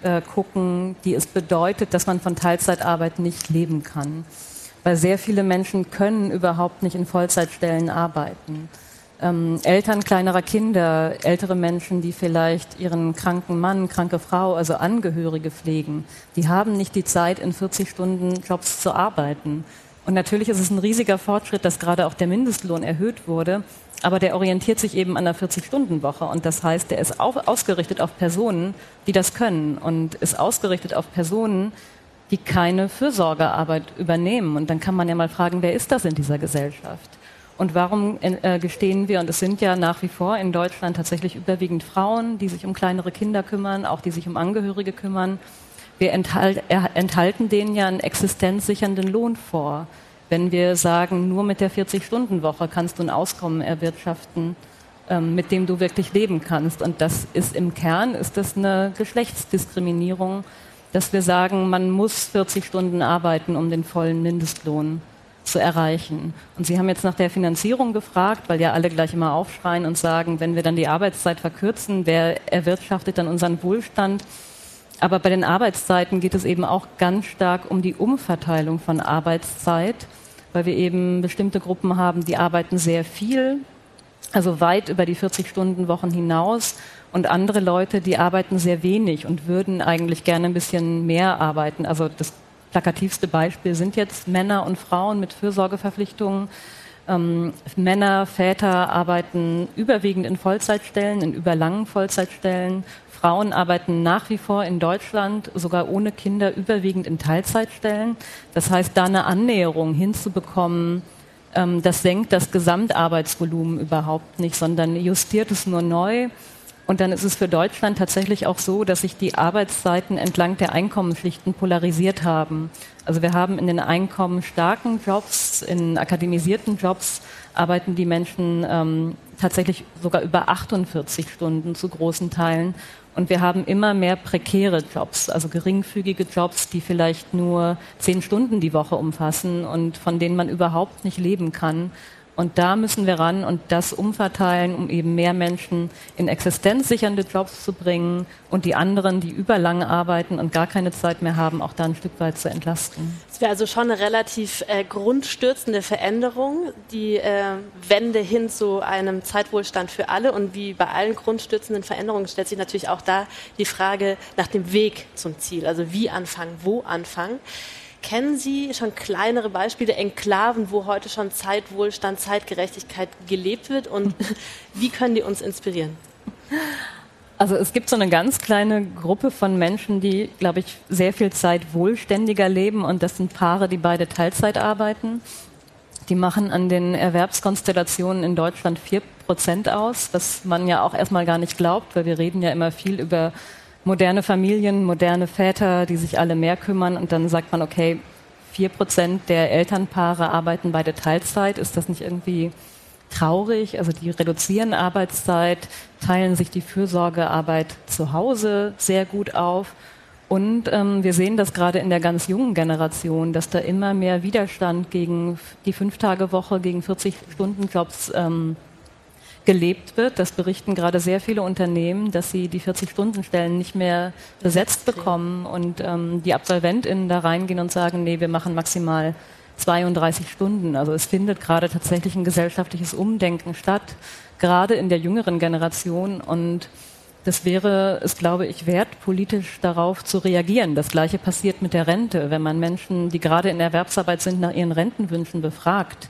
äh, 0.03 0.21
gucken, 0.21 0.95
die 1.05 1.15
es 1.15 1.25
bedeutet, 1.25 1.93
dass 1.93 2.07
man 2.07 2.19
von 2.19 2.35
Teilzeitarbeit 2.35 3.19
nicht 3.19 3.49
leben 3.49 3.83
kann. 3.83 4.25
Weil 4.83 4.97
sehr 4.97 5.17
viele 5.17 5.43
Menschen 5.43 5.89
können 5.91 6.31
überhaupt 6.31 6.83
nicht 6.83 6.95
in 6.95 7.05
Vollzeitstellen 7.05 7.89
arbeiten 7.89 8.67
ähm, 9.21 9.59
Eltern 9.63 10.03
kleinerer 10.03 10.41
Kinder, 10.41 11.13
ältere 11.23 11.55
Menschen, 11.55 12.01
die 12.01 12.11
vielleicht 12.11 12.79
ihren 12.79 13.15
kranken 13.15 13.59
Mann, 13.59 13.87
kranke 13.87 14.19
Frau, 14.19 14.55
also 14.55 14.75
Angehörige 14.75 15.51
pflegen, 15.51 16.05
die 16.35 16.47
haben 16.47 16.77
nicht 16.77 16.95
die 16.95 17.03
Zeit, 17.03 17.39
in 17.39 17.53
40 17.53 17.89
Stunden 17.89 18.41
Jobs 18.47 18.81
zu 18.81 18.93
arbeiten. 18.93 19.63
Und 20.05 20.15
natürlich 20.15 20.49
ist 20.49 20.59
es 20.59 20.71
ein 20.71 20.79
riesiger 20.79 21.17
Fortschritt, 21.17 21.63
dass 21.63 21.79
gerade 21.79 22.07
auch 22.07 22.15
der 22.15 22.27
Mindestlohn 22.27 22.83
erhöht 22.83 23.27
wurde, 23.27 23.63
aber 24.01 24.17
der 24.17 24.35
orientiert 24.35 24.79
sich 24.79 24.97
eben 24.97 25.15
an 25.15 25.25
der 25.25 25.35
40-Stunden-Woche. 25.35 26.25
Und 26.25 26.45
das 26.45 26.63
heißt, 26.63 26.89
der 26.89 26.97
ist 26.97 27.19
auch 27.19 27.47
ausgerichtet 27.47 28.01
auf 28.01 28.17
Personen, 28.17 28.73
die 29.05 29.11
das 29.11 29.35
können 29.35 29.77
und 29.77 30.15
ist 30.15 30.39
ausgerichtet 30.39 30.95
auf 30.95 31.11
Personen, 31.13 31.71
die 32.31 32.37
keine 32.37 32.89
Fürsorgearbeit 32.89 33.83
übernehmen. 33.97 34.55
Und 34.57 34.69
dann 34.69 34.79
kann 34.79 34.95
man 34.95 35.07
ja 35.07 35.13
mal 35.13 35.29
fragen, 35.29 35.61
wer 35.61 35.73
ist 35.73 35.91
das 35.91 36.05
in 36.05 36.15
dieser 36.15 36.39
Gesellschaft? 36.39 37.09
Und 37.61 37.75
warum 37.75 38.17
äh, 38.21 38.57
gestehen 38.57 39.07
wir, 39.07 39.19
und 39.19 39.29
es 39.29 39.37
sind 39.37 39.61
ja 39.61 39.75
nach 39.75 40.01
wie 40.01 40.07
vor 40.07 40.35
in 40.35 40.51
Deutschland 40.51 40.95
tatsächlich 40.95 41.35
überwiegend 41.35 41.83
Frauen, 41.83 42.39
die 42.39 42.47
sich 42.49 42.65
um 42.65 42.73
kleinere 42.73 43.11
Kinder 43.11 43.43
kümmern, 43.43 43.85
auch 43.85 44.01
die 44.01 44.09
sich 44.09 44.27
um 44.27 44.35
Angehörige 44.35 44.91
kümmern, 44.91 45.37
wir 45.99 46.11
enthalt, 46.11 46.63
enthalten 46.95 47.49
denen 47.49 47.75
ja 47.75 47.85
einen 47.85 47.99
existenzsichernden 47.99 49.07
Lohn 49.07 49.35
vor. 49.35 49.85
Wenn 50.27 50.51
wir 50.51 50.75
sagen, 50.75 51.29
nur 51.29 51.43
mit 51.43 51.61
der 51.61 51.69
40-Stunden-Woche 51.69 52.67
kannst 52.67 52.97
du 52.97 53.03
ein 53.03 53.11
Auskommen 53.11 53.61
erwirtschaften, 53.61 54.55
ähm, 55.07 55.35
mit 55.35 55.51
dem 55.51 55.67
du 55.67 55.79
wirklich 55.79 56.13
leben 56.13 56.41
kannst. 56.41 56.81
Und 56.81 56.99
das 56.99 57.27
ist 57.33 57.55
im 57.55 57.75
Kern, 57.75 58.15
ist 58.15 58.37
das 58.37 58.57
eine 58.57 58.91
Geschlechtsdiskriminierung, 58.97 60.45
dass 60.93 61.13
wir 61.13 61.21
sagen, 61.21 61.69
man 61.69 61.91
muss 61.91 62.25
40 62.25 62.65
Stunden 62.65 63.03
arbeiten, 63.03 63.55
um 63.55 63.69
den 63.69 63.83
vollen 63.83 64.23
Mindestlohn 64.23 65.03
zu 65.43 65.59
erreichen. 65.59 66.33
Und 66.57 66.65
Sie 66.65 66.77
haben 66.77 66.87
jetzt 66.89 67.03
nach 67.03 67.15
der 67.15 67.29
Finanzierung 67.29 67.93
gefragt, 67.93 68.43
weil 68.47 68.61
ja 68.61 68.73
alle 68.73 68.89
gleich 68.89 69.13
immer 69.13 69.33
aufschreien 69.33 69.85
und 69.85 69.97
sagen, 69.97 70.39
wenn 70.39 70.55
wir 70.55 70.63
dann 70.63 70.75
die 70.75 70.87
Arbeitszeit 70.87 71.39
verkürzen, 71.39 72.05
wer 72.05 72.51
erwirtschaftet 72.51 73.17
dann 73.17 73.27
unseren 73.27 73.61
Wohlstand? 73.63 74.23
Aber 74.99 75.17
bei 75.19 75.29
den 75.29 75.43
Arbeitszeiten 75.43 76.19
geht 76.19 76.35
es 76.35 76.45
eben 76.45 76.63
auch 76.63 76.87
ganz 76.99 77.25
stark 77.25 77.69
um 77.69 77.81
die 77.81 77.95
Umverteilung 77.95 78.79
von 78.79 78.99
Arbeitszeit, 78.99 79.95
weil 80.53 80.65
wir 80.65 80.75
eben 80.75 81.21
bestimmte 81.21 81.59
Gruppen 81.59 81.97
haben, 81.97 82.23
die 82.23 82.37
arbeiten 82.37 82.77
sehr 82.77 83.03
viel, 83.03 83.57
also 84.31 84.61
weit 84.61 84.89
über 84.89 85.05
die 85.05 85.15
40-Stunden-Wochen 85.15 86.11
hinaus 86.11 86.75
und 87.11 87.27
andere 87.27 87.59
Leute, 87.59 87.99
die 87.99 88.17
arbeiten 88.17 88.59
sehr 88.59 88.83
wenig 88.83 89.25
und 89.25 89.47
würden 89.47 89.81
eigentlich 89.81 90.23
gerne 90.23 90.45
ein 90.45 90.53
bisschen 90.53 91.05
mehr 91.05 91.41
arbeiten. 91.41 91.85
Also 91.85 92.07
das 92.07 92.31
plakativste 92.71 93.27
Beispiel 93.27 93.75
sind 93.75 93.95
jetzt 93.95 94.27
Männer 94.27 94.65
und 94.65 94.77
Frauen 94.77 95.19
mit 95.19 95.33
Fürsorgeverpflichtungen. 95.33 96.49
Ähm, 97.07 97.53
Männer, 97.75 98.25
Väter 98.25 98.89
arbeiten 98.89 99.67
überwiegend 99.75 100.25
in 100.25 100.37
Vollzeitstellen, 100.37 101.21
in 101.21 101.33
überlangen 101.33 101.85
Vollzeitstellen. 101.85 102.83
Frauen 103.09 103.53
arbeiten 103.53 104.01
nach 104.01 104.29
wie 104.29 104.37
vor 104.37 104.63
in 104.63 104.79
Deutschland, 104.79 105.51
sogar 105.53 105.89
ohne 105.89 106.11
Kinder, 106.11 106.55
überwiegend 106.55 107.05
in 107.05 107.19
Teilzeitstellen. 107.19 108.17
Das 108.53 108.71
heißt, 108.71 108.91
da 108.95 109.03
eine 109.03 109.25
Annäherung 109.25 109.93
hinzubekommen, 109.93 111.03
ähm, 111.53 111.81
das 111.81 112.01
senkt 112.01 112.33
das 112.33 112.51
Gesamtarbeitsvolumen 112.51 113.79
überhaupt 113.79 114.39
nicht, 114.39 114.55
sondern 114.55 114.95
justiert 114.95 115.51
es 115.51 115.67
nur 115.67 115.81
neu 115.81 116.29
und 116.91 116.99
dann 116.99 117.13
ist 117.13 117.23
es 117.23 117.35
für 117.35 117.47
Deutschland 117.47 117.97
tatsächlich 117.97 118.47
auch 118.47 118.59
so, 118.59 118.83
dass 118.83 118.99
sich 118.99 119.15
die 119.15 119.35
Arbeitszeiten 119.35 120.17
entlang 120.17 120.57
der 120.57 120.73
Einkommensschichten 120.73 121.53
polarisiert 121.53 122.23
haben. 122.25 122.69
Also 123.05 123.21
wir 123.21 123.31
haben 123.31 123.57
in 123.57 123.67
den 123.67 123.79
einkommensstarken 123.79 124.99
Jobs, 125.05 125.61
in 125.61 125.97
akademisierten 125.97 126.75
Jobs 126.75 127.21
arbeiten 127.53 127.95
die 127.95 128.05
Menschen 128.05 128.65
ähm, 128.69 129.15
tatsächlich 129.39 129.85
sogar 130.03 130.21
über 130.21 130.49
48 130.49 131.29
Stunden 131.29 131.75
zu 131.75 131.87
großen 131.87 132.29
Teilen. 132.29 132.75
Und 133.15 133.29
wir 133.29 133.39
haben 133.39 133.63
immer 133.63 133.93
mehr 133.93 134.17
prekäre 134.17 134.83
Jobs, 134.93 135.29
also 135.29 135.47
geringfügige 135.47 136.23
Jobs, 136.23 136.67
die 136.67 136.81
vielleicht 136.81 137.33
nur 137.33 137.77
zehn 137.99 138.21
Stunden 138.21 138.59
die 138.59 138.73
Woche 138.73 138.97
umfassen 138.97 139.63
und 139.63 139.95
von 139.95 140.19
denen 140.19 140.35
man 140.35 140.49
überhaupt 140.49 141.05
nicht 141.05 141.19
leben 141.19 141.53
kann. 141.53 141.91
Und 142.41 142.57
da 142.57 142.75
müssen 142.75 143.05
wir 143.05 143.19
ran 143.19 143.43
und 143.43 143.61
das 143.67 143.93
umverteilen, 143.93 144.73
um 144.73 144.89
eben 144.89 145.13
mehr 145.13 145.31
Menschen 145.31 145.91
in 146.17 146.27
existenzsichernde 146.27 147.21
Jobs 147.21 147.63
zu 147.63 147.71
bringen 147.71 148.25
und 148.49 148.65
die 148.65 148.73
anderen, 148.73 149.21
die 149.21 149.29
überlang 149.29 149.83
arbeiten 149.83 150.39
und 150.39 150.51
gar 150.51 150.65
keine 150.65 150.91
Zeit 150.91 151.21
mehr 151.21 151.35
haben, 151.35 151.61
auch 151.61 151.73
da 151.73 151.83
ein 151.83 151.93
Stück 151.93 152.13
weit 152.17 152.39
zu 152.39 152.49
entlasten. 152.49 153.15
Es 153.31 153.41
wäre 153.41 153.51
also 153.51 153.67
schon 153.67 153.91
eine 153.91 153.99
relativ 153.99 154.63
äh, 154.67 154.83
grundstürzende 154.83 155.83
Veränderung, 155.83 156.71
die 156.91 157.17
äh, 157.17 157.43
Wende 157.87 158.17
hin 158.17 158.49
zu 158.49 158.79
einem 158.79 159.23
Zeitwohlstand 159.23 159.91
für 159.91 160.09
alle. 160.09 160.31
Und 160.31 160.55
wie 160.55 160.73
bei 160.73 160.87
allen 160.87 161.15
grundstürzenden 161.15 161.83
Veränderungen 161.83 162.27
stellt 162.27 162.47
sich 162.47 162.57
natürlich 162.57 162.89
auch 162.89 163.01
da 163.01 163.27
die 163.59 163.65
Frage 163.65 164.17
nach 164.35 164.47
dem 164.47 164.73
Weg 164.73 165.05
zum 165.13 165.37
Ziel. 165.37 165.67
Also 165.67 165.93
wie 165.93 166.09
anfangen, 166.09 166.55
wo 166.63 166.81
anfangen. 166.81 167.39
Kennen 168.01 168.37
Sie 168.37 168.73
schon 168.73 168.95
kleinere 168.95 169.49
Beispiele, 169.49 169.93
Enklaven, 169.93 170.71
wo 170.71 170.85
heute 170.85 171.09
schon 171.09 171.31
Zeitwohlstand, 171.31 172.19
Zeitgerechtigkeit 172.19 173.09
gelebt 173.27 173.69
wird? 173.69 173.87
Und 173.87 174.15
wie 174.73 174.89
können 174.89 175.15
die 175.15 175.21
uns 175.21 175.41
inspirieren? 175.41 175.95
Also 177.37 177.55
es 177.55 177.73
gibt 177.73 177.89
so 177.89 177.95
eine 177.95 178.07
ganz 178.07 178.37
kleine 178.37 178.85
Gruppe 178.85 179.31
von 179.31 179.57
Menschen, 179.57 179.99
die, 179.99 180.29
glaube 180.37 180.59
ich, 180.59 180.77
sehr 180.89 181.11
viel 181.11 181.31
Zeit 181.31 181.73
wohlständiger 181.73 182.47
leben 182.47 182.85
und 182.85 183.01
das 183.01 183.17
sind 183.17 183.33
Paare, 183.33 183.67
die 183.67 183.77
beide 183.77 184.07
Teilzeit 184.07 184.57
arbeiten. 184.59 185.21
Die 186.09 186.15
machen 186.15 186.51
an 186.51 186.69
den 186.69 186.93
Erwerbskonstellationen 186.93 188.23
in 188.23 188.35
Deutschland 188.35 188.77
vier 188.77 189.01
Prozent 189.25 189.69
aus, 189.69 190.09
was 190.11 190.45
man 190.45 190.67
ja 190.67 190.83
auch 190.83 190.93
erstmal 190.93 191.25
gar 191.25 191.37
nicht 191.37 191.57
glaubt, 191.57 191.95
weil 191.95 192.05
wir 192.05 192.19
reden 192.19 192.41
ja 192.41 192.51
immer 192.51 192.71
viel 192.71 192.99
über 192.99 193.33
moderne 193.83 194.23
Familien, 194.23 194.83
moderne 194.83 195.27
Väter, 195.27 195.85
die 195.85 195.97
sich 195.97 196.19
alle 196.19 196.35
mehr 196.35 196.57
kümmern 196.57 196.97
und 196.97 197.11
dann 197.11 197.29
sagt 197.29 197.51
man, 197.51 197.61
okay, 197.61 197.99
vier 198.51 198.69
Prozent 198.69 199.29
der 199.29 199.51
Elternpaare 199.51 200.29
arbeiten 200.29 200.71
beide 200.71 200.93
Teilzeit. 200.93 201.57
Ist 201.57 201.77
das 201.77 201.89
nicht 201.89 202.01
irgendwie 202.01 202.51
traurig? 203.09 203.79
Also 203.79 203.91
die 203.91 204.09
reduzieren 204.09 204.73
Arbeitszeit, 204.73 205.67
teilen 206.05 206.35
sich 206.35 206.49
die 206.49 206.61
Fürsorgearbeit 206.61 207.67
zu 207.87 208.13
Hause 208.13 208.73
sehr 208.77 209.05
gut 209.05 209.35
auf. 209.35 209.73
Und 210.27 210.69
ähm, 210.71 211.03
wir 211.03 211.13
sehen 211.13 211.35
das 211.35 211.53
gerade 211.53 211.79
in 211.79 211.89
der 211.89 211.99
ganz 211.99 212.27
jungen 212.27 212.53
Generation, 212.53 213.33
dass 213.33 213.49
da 213.49 213.59
immer 213.59 213.93
mehr 213.93 214.23
Widerstand 214.23 214.89
gegen 214.89 215.37
die 215.65 215.73
Fünf-Tage-Woche, 215.73 216.61
gegen 216.61 216.79
40-Stunden-Jobs 216.79 218.13
ähm, 218.15 218.55
gelebt 219.45 219.97
wird. 219.97 220.19
Das 220.19 220.31
berichten 220.31 220.75
gerade 220.75 220.99
sehr 220.99 221.19
viele 221.19 221.41
Unternehmen, 221.41 222.11
dass 222.11 222.31
sie 222.31 222.47
die 222.47 222.61
40-Stunden-Stellen 222.61 223.57
nicht 223.57 223.75
mehr 223.75 224.13
besetzt 224.41 224.85
bekommen 224.85 225.45
und 225.45 225.81
ähm, 225.81 226.21
die 226.23 226.33
AbsolventInnen 226.33 227.09
da 227.09 227.19
reingehen 227.19 227.59
und 227.59 227.71
sagen, 227.71 228.03
nee, 228.03 228.19
wir 228.19 228.27
machen 228.27 228.53
maximal 228.53 229.15
32 229.57 230.29
Stunden. 230.29 230.75
Also 230.75 230.93
es 230.93 231.05
findet 231.05 231.41
gerade 231.41 231.69
tatsächlich 231.69 232.15
ein 232.15 232.23
gesellschaftliches 232.23 232.93
Umdenken 232.93 233.55
statt, 233.55 233.95
gerade 234.39 234.75
in 234.75 234.89
der 234.89 234.99
jüngeren 234.99 235.39
Generation 235.39 236.21
und 236.21 236.69
das 237.23 237.45
wäre 237.45 237.99
es, 238.01 238.17
glaube 238.17 238.47
ich, 238.47 238.65
wert, 238.65 238.87
politisch 239.03 239.59
darauf 239.61 240.03
zu 240.03 240.17
reagieren. 240.17 240.73
Das 240.73 240.89
Gleiche 240.89 241.19
passiert 241.19 241.61
mit 241.61 241.73
der 241.73 241.85
Rente. 241.85 242.31
Wenn 242.31 242.41
man 242.41 242.59
Menschen, 242.59 243.09
die 243.09 243.19
gerade 243.19 243.49
in 243.49 243.59
Erwerbsarbeit 243.59 244.23
sind, 244.23 244.39
nach 244.39 244.53
ihren 244.53 244.71
Rentenwünschen 244.71 245.39
befragt, 245.39 246.09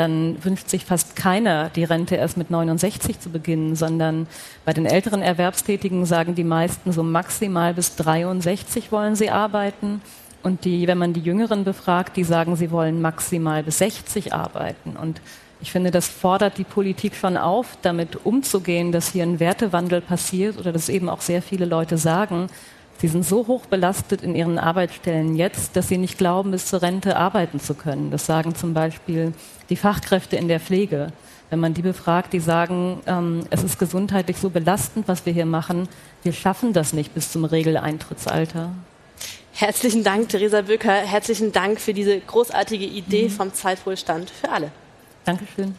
dann 0.00 0.42
wünscht 0.42 0.70
sich 0.70 0.86
fast 0.86 1.14
keiner, 1.14 1.68
die 1.68 1.84
Rente 1.84 2.16
erst 2.16 2.38
mit 2.38 2.50
69 2.50 3.20
zu 3.20 3.28
beginnen, 3.28 3.76
sondern 3.76 4.26
bei 4.64 4.72
den 4.72 4.86
älteren 4.86 5.20
Erwerbstätigen 5.20 6.06
sagen 6.06 6.34
die 6.34 6.42
meisten 6.42 6.90
so 6.90 7.02
maximal 7.02 7.74
bis 7.74 7.96
63 7.96 8.90
wollen 8.90 9.14
sie 9.14 9.28
arbeiten. 9.28 10.00
Und 10.42 10.64
die, 10.64 10.86
wenn 10.86 10.96
man 10.96 11.12
die 11.12 11.20
Jüngeren 11.20 11.64
befragt, 11.64 12.16
die 12.16 12.24
sagen, 12.24 12.56
sie 12.56 12.70
wollen 12.70 13.02
maximal 13.02 13.62
bis 13.62 13.76
60 13.76 14.32
arbeiten. 14.32 14.96
Und 14.96 15.20
ich 15.60 15.70
finde, 15.70 15.90
das 15.90 16.08
fordert 16.08 16.56
die 16.56 16.64
Politik 16.64 17.14
schon 17.14 17.36
auf, 17.36 17.76
damit 17.82 18.24
umzugehen, 18.24 18.92
dass 18.92 19.12
hier 19.12 19.24
ein 19.24 19.38
Wertewandel 19.38 20.00
passiert 20.00 20.58
oder 20.58 20.72
dass 20.72 20.88
eben 20.88 21.10
auch 21.10 21.20
sehr 21.20 21.42
viele 21.42 21.66
Leute 21.66 21.98
sagen, 21.98 22.46
Sie 23.00 23.08
sind 23.08 23.24
so 23.24 23.46
hoch 23.46 23.64
belastet 23.64 24.20
in 24.20 24.34
ihren 24.34 24.58
Arbeitsstellen 24.58 25.34
jetzt, 25.34 25.74
dass 25.74 25.88
sie 25.88 25.96
nicht 25.96 26.18
glauben, 26.18 26.50
bis 26.50 26.66
zur 26.66 26.82
Rente 26.82 27.16
arbeiten 27.16 27.58
zu 27.58 27.72
können. 27.72 28.10
Das 28.10 28.26
sagen 28.26 28.54
zum 28.54 28.74
Beispiel 28.74 29.32
die 29.70 29.76
Fachkräfte 29.76 30.36
in 30.36 30.48
der 30.48 30.60
Pflege. 30.60 31.10
Wenn 31.48 31.60
man 31.60 31.72
die 31.72 31.80
befragt, 31.80 32.34
die 32.34 32.40
sagen, 32.40 33.00
ähm, 33.06 33.44
es 33.48 33.64
ist 33.64 33.78
gesundheitlich 33.78 34.36
so 34.36 34.50
belastend, 34.50 35.08
was 35.08 35.24
wir 35.24 35.32
hier 35.32 35.46
machen, 35.46 35.88
wir 36.22 36.34
schaffen 36.34 36.74
das 36.74 36.92
nicht 36.92 37.14
bis 37.14 37.32
zum 37.32 37.46
Regeleintrittsalter. 37.46 38.70
Herzlichen 39.52 40.04
Dank, 40.04 40.28
Theresa 40.28 40.60
Böker. 40.60 40.92
Herzlichen 40.92 41.52
Dank 41.52 41.80
für 41.80 41.94
diese 41.94 42.20
großartige 42.20 42.84
Idee 42.84 43.24
mhm. 43.24 43.30
vom 43.30 43.54
Zeitwohlstand 43.54 44.28
für 44.28 44.50
alle. 44.50 44.70
Dankeschön. 45.24 45.74